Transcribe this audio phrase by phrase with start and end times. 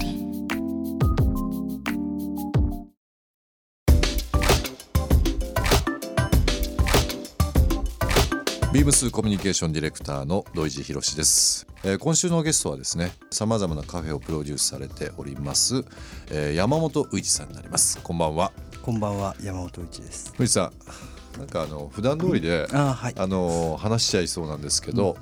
[8.81, 15.85] ビームスコミュニケーションディレクターの土井地博です、えー今週のゲストはですねさまざまなカフェをプロデュースされております、
[16.31, 17.99] えー山本宇一さんになります。
[18.01, 18.51] こんばんは。
[18.81, 20.33] こんばんは山本宇一です。
[20.39, 20.71] 宇一さ
[21.35, 23.13] んなんかあの普段通りで、あはい。
[23.15, 25.15] あの話しちゃいそうなんですけど、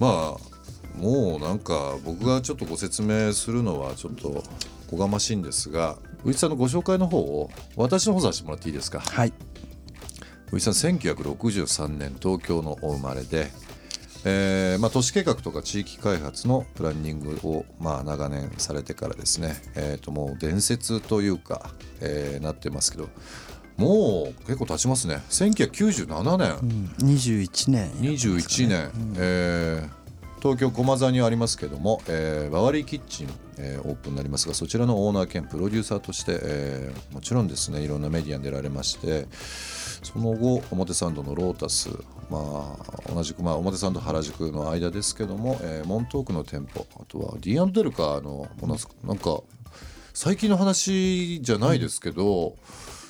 [0.00, 4.42] まあもうなんか僕がちょっとご説明するのはちょっとお
[4.90, 8.98] こがましいんですが宇一さんのご紹介の方を私の方させてもらっていいですか？
[8.98, 9.32] はい
[10.52, 13.50] 宇井さん1963年東京のお生まれで、
[14.24, 23.08] えーまあ、都市計画とか地域開発のプランニングを、まあ、長年されてからですね、えー、ともう伝説というか、えーなってますけど
[23.76, 25.22] もう結構経ちますね。
[25.30, 30.00] 1997年、うん21年21年、えー
[30.42, 33.28] 東京駒沢にありますけども、えーバワリーキッチン、
[33.58, 39.26] えーオープンになりますがそちらのオーナー兼プロデューサーとして、えーもちろんですねいろんなメディアに出られまして
[40.02, 41.90] その後表参道のロータス、
[42.30, 42.76] ま
[43.08, 48.94] あ、同じく、まあ、表参道原宿の間ですけども、えーモントークの店舗あとは D& デルカのなんすか。
[49.04, 49.40] なんか
[50.12, 52.56] 最近の話じゃないですけど、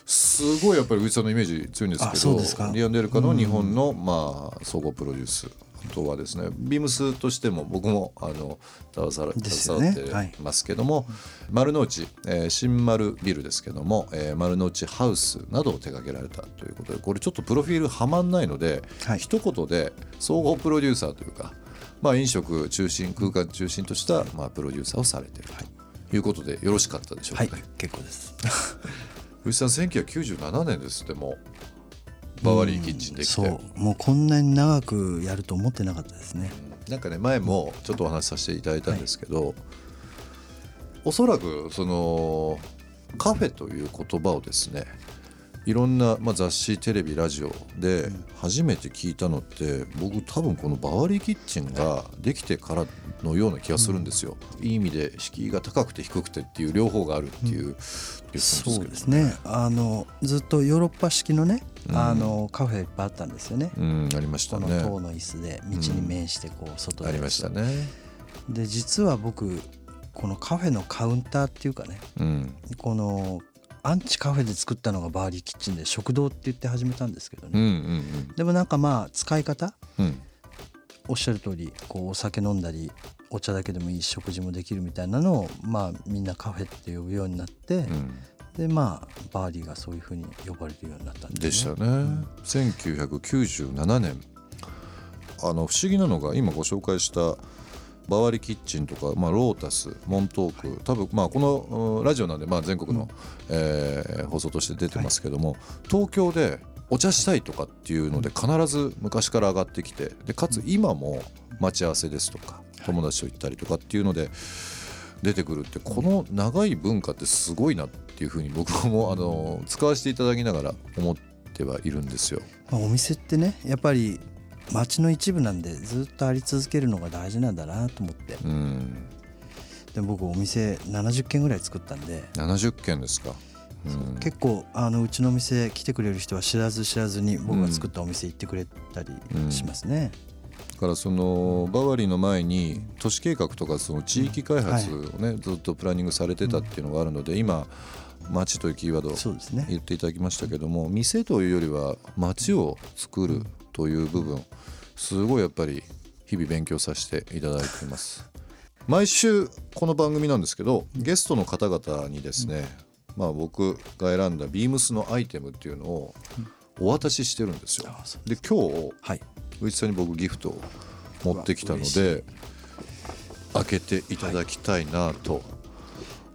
[0.06, 5.48] すごいやっぱり宇治さんのイメージ強いんですあけどディアンデルカの日本の、まあ、総合プロデュース
[5.84, 8.58] あとはですねビームスとしても僕もあの
[8.92, 11.06] 携わってますけども、
[11.50, 19.18] 丸の内、えー新丸ビルですけども、えー丸の内ハウスなどを手掛けられたということでこれちょっとプロフィールはまんないので、はい。
[19.18, 21.52] 一言で総合プロデューサーというか、
[22.02, 25.48] まあ、飲食中心空間中心とした、まあ、プロデューサーをされている
[26.10, 26.18] とい。
[26.18, 27.50] うことでよろしかったでしょうかね。
[27.52, 28.34] はい結構です。
[29.42, 31.38] 藤さん1997年ですってもう
[32.42, 33.60] バワリーキッチンできて、そう。
[33.76, 36.50] もうこんなに長くやると思ってなかったですね。
[36.88, 39.54] なんかね前もちょっとお話しさせていただいたんですけど、
[41.04, 42.58] おそらくその
[43.18, 44.84] カフェという言葉をですね
[45.70, 52.86] いろんな、まあ、雑誌テレビラジオで初めて聞いたのって、僕多分このバワリーキッチンができてから
[53.22, 59.32] のような気がするんですよ、いい意味で敷居が高くて低くてっていう両方があるっていう、言ってたんそうですね。
[59.44, 61.96] あのずっとヨーロッパ式のね、うん。
[61.96, 67.10] あのカフェいっぱいあったんですよね、うんありましたこのね塔の椅子で道に面してこう外で。
[67.10, 67.62] ありましたね。
[68.48, 69.60] で実は僕
[70.14, 72.54] このカフェのカウンターっていうかねうん。
[72.76, 73.40] この
[73.82, 77.68] アンチカフェで作ったのがバーリーキッチンで食堂って言って始めたんですけどうんうね、
[78.00, 78.28] ん。
[78.36, 80.06] でもなんかまあ使い方うん。
[80.06, 80.22] うん
[81.08, 82.92] おっしゃる通りこうお酒飲んだり
[83.30, 88.14] お茶だけでもいいし食事もできるみたいなのをまあみんなカフェって呼ぶようになって、うん。
[88.56, 91.74] でまあバワリーがそういうふうに呼ばれるようになったんでですね。
[91.74, 94.20] したね、1997年。
[95.42, 97.36] あの不思議なのが今ご紹介した
[98.10, 103.08] バワリキッチンとか、まあ、ロータスモントーク多分、まあ、このうんラジオなんで、まあ、全国の、
[103.48, 105.56] えー放送として出てますけども、
[105.88, 106.60] 東京で
[106.90, 111.22] お茶したいとかっていうので必ず昔から上がってきてでかつ今も
[111.60, 114.28] 待ち合わせですとか友達と行ったりとかっていうので
[115.22, 121.16] 出てくるってこの長い文化ってすごいなっていうふうに僕もあの使わせていただきながら思っ
[121.54, 122.40] てはいるんですよ。
[122.70, 124.18] まあ、お店ってねやっぱり
[124.72, 128.38] 街の一部なんでずっとあり続けるのが大事なんだなと思って。
[128.44, 129.06] うん。
[129.94, 133.34] で僕お店70軒ぐらい作ったんで、70件ですか。
[133.86, 134.18] うん。
[134.20, 139.08] 結構あのうちのお店来てくれる人は知らず知らずに僕が作ったお店行ってくれたり
[139.50, 140.12] しますね。
[140.74, 147.66] だからそのバワリーの前に都市計画とかその地域開発をね、ずっとプランニングされてたっていうのがあるので、今
[148.30, 154.44] 街というキーワードを言っていただきましたけども店というよりは街を作るという部分
[155.00, 155.82] すごいやっぱり
[156.26, 158.28] 日々勉強させていただいています。
[158.86, 162.68] 毎週この番組なんですけどゲストの方々にですね、
[163.16, 166.14] まあ僕が選んだビームスのアイテムっていうのを
[166.78, 167.90] お渡ししてるんですよ。
[168.26, 169.20] で今日はい。
[169.62, 170.60] 上地さんに僕ギフトを
[171.24, 172.22] 持ってきたので
[173.54, 175.42] 開けていただきたいなと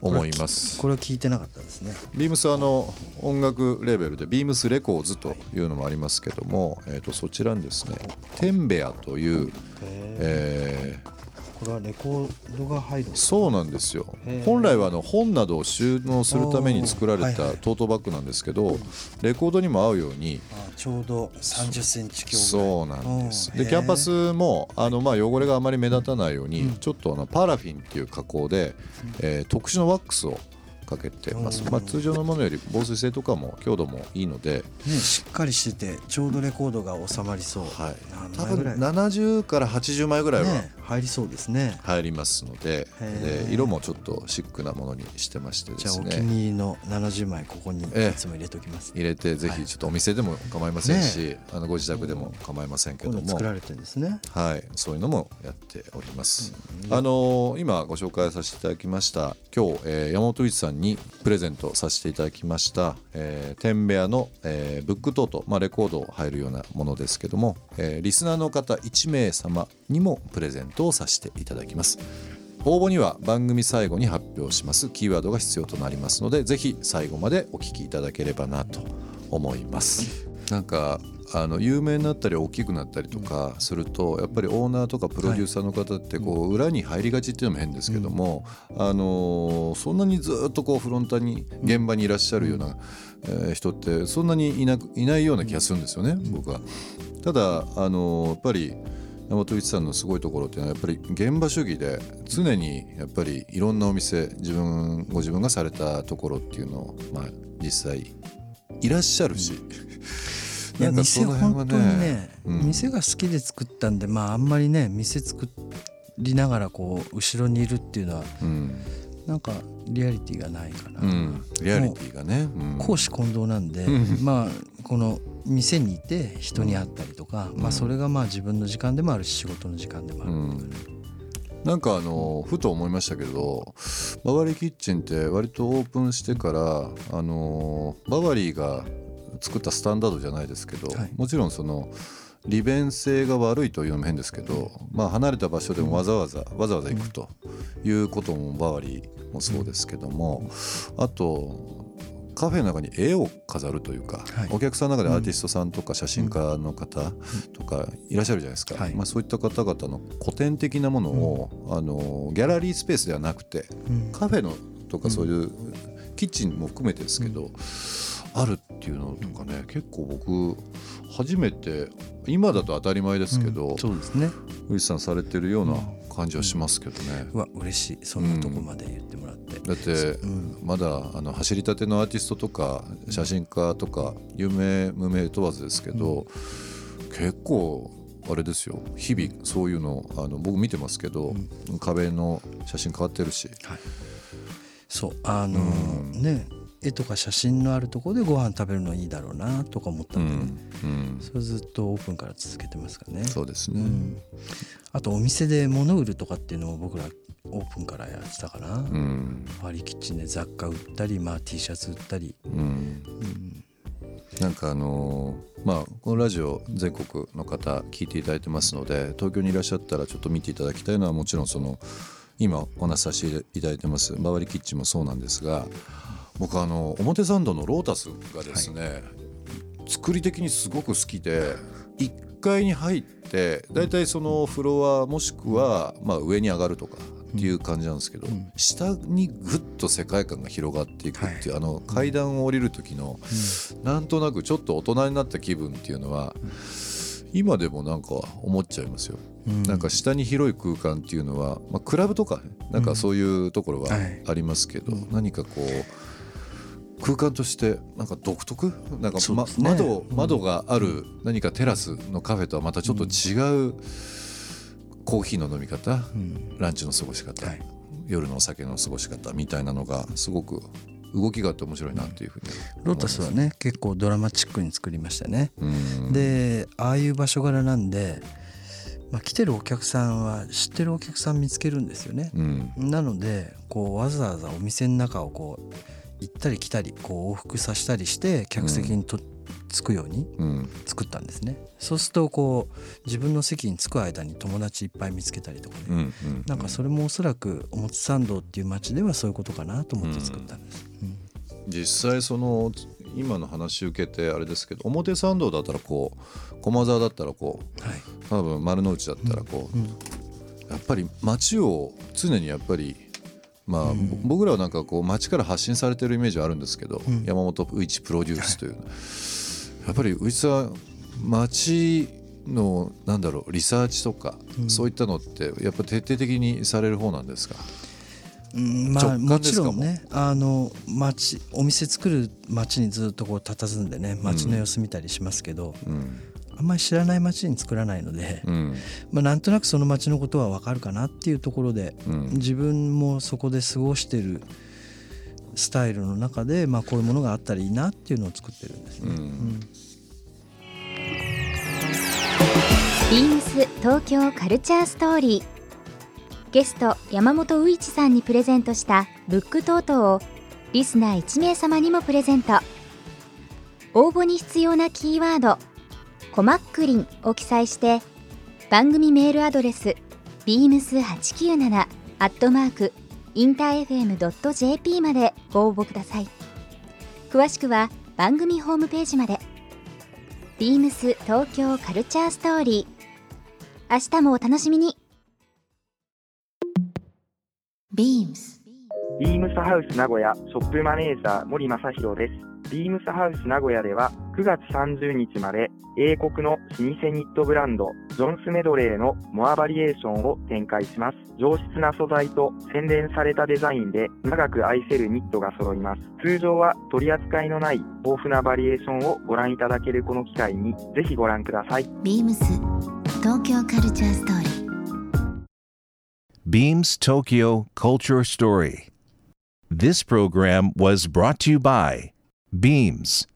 [0.02, 1.94] 思います、これは聞いてなかったですね。
[2.16, 7.98] ビームスはあの音楽レーベルでビームスレコーズというのもありますけども、えー、とそちらにですね
[8.38, 9.52] テンベアという、
[9.82, 11.16] えー
[11.60, 14.06] これはレコードが入るそうなんですよ。
[14.44, 18.78] 本来はあの本などを収納するために作られたトートバッグなんですけど
[19.22, 23.52] レコードにも合うようにあちょうど30センチ強そうなんです。
[23.58, 28.76] でキャンパスもあのまあ汚れがあまり目立たないようにちょっとあのパラフィンっていう加工で、
[29.22, 30.40] えー特殊なワックスを
[30.86, 37.64] かけてます、うんまあ、通常のものより防水性とかも強度もいいので、ねしっかりしててちょうどレコードが収まりそう。
[37.64, 38.78] はい、何多分枚ぐらい。
[38.78, 41.80] 70から80枚ぐらいはね入りそうですね。
[41.84, 48.12] 入りますので,、で色もちょっとシックなものにしてましてでじゃあお気すねに入りの70枚ここにいえ。
[48.12, 48.92] えつも入れておきます。
[48.96, 53.28] 入れてぜひちょっとお店でも構いませんし、あのご自宅でも構いませんけども。
[53.28, 54.20] 作られてるんですね。
[54.32, 56.54] はい、そういうのもやっております。
[56.90, 71.98] あのー今ご紹介させていただきました今日、えー山本一さんにプレゼントさせていただきました、えー、テンベアの、えーブックトート、まあ、レコードを入るようなものですけども、えーリスナーの方1名様にもプレゼントをさせていただきます。
[72.66, 78.80] 応募には番組最後に発表しますキーワードが必要となりますのでぜひ最後までお聞きいただければなと
[79.30, 80.28] 思います。
[80.50, 81.00] なんか
[81.38, 88.46] あの有名になったり大きくなったりとかするとやっぱりオーナーとかプロデューサーの方ってこう裏に入りがちっていうのも変ですけども、
[88.78, 92.78] あのーそんなにずっとこうフロンターに現場にいらっしゃるような、
[93.24, 96.62] えー人ってそんなにいなくいないような気がするんですよね、僕は。
[97.24, 98.74] ただあのーやっぱり
[99.28, 107.24] 山本一さんのすごいところっていうのはやっぱり現場主義で常にやっぱりいろんなお店自分ご自分がされたところっていうのを、まあ、
[107.60, 108.16] 実際
[108.82, 109.95] いらっしゃるし、いやなん
[110.78, 112.66] かそ店本当にね、うん。
[112.68, 115.48] 店が好きで作ったんでまああんまりね店作
[116.18, 118.76] りながらこう後ろにいるっていうのはうん。
[119.26, 119.54] なんか
[119.88, 122.78] リアリティがないかな、うん、リアリティがね、うん。
[122.78, 124.24] 公私混同なんで、うん。
[124.24, 130.72] まあこの店にいて人に会ったりとか、まあそれがまあ自分の時間でもあるし仕事の時間でもある、うん。
[131.64, 133.74] なんかあのふと思いましたけど
[134.24, 138.86] バワリーキッチンって割とオープンしてからあのバワリーが
[139.42, 141.12] 作ったスタンダードじゃないですけど、はい。
[141.16, 141.90] もちろんその
[142.48, 147.28] 利便性が悪いというのも変ですけど、まあ、離れた場所でもわざわざわざわざ行くと
[147.84, 150.50] いうこともバワリーもそうですけども
[150.98, 151.86] あと
[152.36, 154.50] カフェの中に絵を飾るというか、はい。
[154.52, 157.12] お客さんの中でアーティストさんとか写真家の方
[157.54, 158.94] とかいらっしゃるじゃないですか、はい。
[158.94, 164.12] まあ、そういった方々の古典的なものを、あのギャラリースペースではなくてうん。
[164.12, 164.54] カフェの
[164.90, 165.52] とかそういう
[166.18, 167.52] キッチンも含めてですけど、
[168.38, 170.58] あるっていうのとかね結構僕
[171.10, 171.90] 初めて
[172.28, 173.78] 今だと当たり前ですけど、うん。
[173.78, 174.30] そうですね。
[174.70, 175.76] ウイスさんされてるような
[176.14, 177.28] 感じはしますけどね。
[177.34, 178.06] うわ嬉しい。
[178.06, 180.58] そんなとこまで言ってもらって、だってうん。
[180.64, 186.28] まだあの走りたてのアーティストとか写真家とか有名無名問わずですけど、
[187.10, 187.92] 結構
[188.30, 188.82] あれですよ。
[188.98, 191.36] 日々そういうのあの僕見てますけど、
[191.80, 193.50] 壁の写真変わってるし、
[194.90, 196.48] そうあのーね
[196.86, 200.38] 絵とか写真のあるところでご飯食べるのいいだろうなとか思ったうんでね、
[200.84, 201.18] んうん。
[201.22, 203.26] それずっとオープンから続けてますからね。
[203.26, 204.18] そうですね、うん。
[204.92, 207.06] あとお店で物売るとかっていうのも僕ら
[207.46, 213.04] オープンからやってたかな、うん割りキッチンで雑貨売ったり、まあ、T シャツ売ったり、うん。
[214.42, 221.80] なんかあのーまあこのラジオ全国の方聞いていただいてますので東京にいらっしゃったらちょっと見ていただきたいのはもちろんその
[222.38, 225.66] 今お話しさせていただいてます周りキッチンもそうなんですが
[226.40, 229.04] 僕あの表参道のロータスがですね、
[229.88, 231.56] 作り的にすごく好きで
[232.00, 236.98] 1階に入って大体そのフロアもしくはまあ上に上がるとか
[237.36, 243.20] っていう感じなんですけど、下にぐっと世界観が広がっていくっていう、あの階段を降りる時の、
[243.84, 246.34] なんとなくちょっと大人になった気分っていうのは
[247.34, 248.10] 今でもなんか
[248.42, 249.20] 思っちゃいますよ。
[249.68, 254.24] なんか下に広い空間っていうのは、まあ、クラブとかねなんかそういうところははい。
[254.26, 256.05] ありますけど、何かこう
[257.02, 258.68] 空間としてなんか独特？
[259.00, 259.70] なんか、まそうですね。
[259.70, 263.74] 窓窓がある何かテラスのカフェとはまたちょっと違う
[265.04, 266.58] コーヒーの飲み方、うん。
[266.58, 267.62] ランチの過ごし方、はい。
[268.08, 270.62] 夜のお酒の過ごし方みたいなのがすごく
[271.14, 272.48] 動きがあって面白いなっていうふうに
[272.84, 275.52] ロータスはね結構ドラマチックに作りましたね。
[275.58, 276.14] うん。
[276.14, 278.22] でああいう場所柄なんで、
[279.12, 282.32] まあ、来てるお客さんは知ってるお客さん見つけるんですよね。
[282.34, 282.74] うん。
[282.78, 285.74] なのでこうわざわざお店の中をこう
[286.20, 289.20] 行ったり来たりこう往復させたりして客席にと、
[289.70, 290.70] 着くようにうん。
[290.86, 291.58] 作ったんですね。
[291.78, 296.14] そうするとこう自分の席に着く間に友達いっぱい見つけたりとかね、うんうん
[296.48, 300.86] なんかそれもおそらく表参道っていう街ではそういうことかなと思って作ったんです。
[301.02, 301.18] うん。
[301.68, 302.72] 実際その
[303.16, 306.12] 今の話受けてあれですけど表参道だったらこ
[306.54, 308.02] う駒沢だったらこうはい。
[308.30, 309.86] 多分丸の内だったらこう、うん。
[310.70, 312.96] やっぱり街を常にやっぱり
[313.68, 313.94] まあ、
[314.24, 317.24] 僕らはなんかこう街から発信されてるイメージはあるんですけど、うん。
[317.26, 318.76] 山本宇一プロデュースという、
[319.88, 320.76] やっぱり宇一さん
[321.24, 322.08] 街
[322.48, 324.70] のなんだろうリサーチとか、うん。
[324.70, 327.56] そういったのってやっぱ徹底的にされる方なんですか、
[328.54, 336.22] うんまあもちろんねあの町お店作る町にずっとこう佇んでね町の様子見たりしますけど、うん
[336.58, 338.76] あんまり知らない町に作らないので、うん。
[339.12, 342.30] まあ、なんとなくその町のことは分かるかなっていうところでうん。
[342.34, 344.42] 自分もそこで過ごしてる
[345.56, 349.12] スタイルの中で、まあ、こういうものがあったらいいなっていうのを作ってるんですね。
[349.12, 349.18] うん。
[349.18, 349.60] うん。
[353.12, 355.56] ビームス東京カルチャーストーリー。
[356.52, 360.22] ゲスト山本ういちさんにプレゼントしたブックトートを
[360.72, 362.60] リスナー1名様にもプレゼント。
[363.94, 365.58] 応募に必要なキーワード
[366.36, 368.02] 「コマックリン」を記載して
[368.70, 369.96] 番組メールアドレス
[370.46, 371.88] beams897
[372.20, 372.92] アットマーク
[373.36, 376.28] インター FM.jp までご応募ください。
[377.30, 379.40] 詳しくは番組ホームページまで。
[380.58, 383.94] ビームス東京カルチャーストーリー。
[383.94, 384.98] 明日もお楽しみに。
[387.94, 388.62] BEAMS
[389.20, 392.55] ビームスハウス名古屋ショップマネージャー森正弘です。
[392.72, 401.18] ビームスハウス名古屋では9月30日まで英国の老舗ニットブランドジョンスメドレーのモアバリエーションを展開します。
[401.38, 406.02] 上質な素材と洗練されたデザインで長く愛せるニットが揃います。
[406.22, 411.86] 通常は取り扱いのない豊富なバリエーションをご覧いただけるこの機会にぜひご覧ください。
[412.04, 412.44] BEAMS
[413.22, 414.66] 東京カルチャーストーリー
[416.48, 418.90] Beams Tokyo Culture Story.
[419.72, 422.15] This program was brought to you by
[422.60, 423.28] Beams.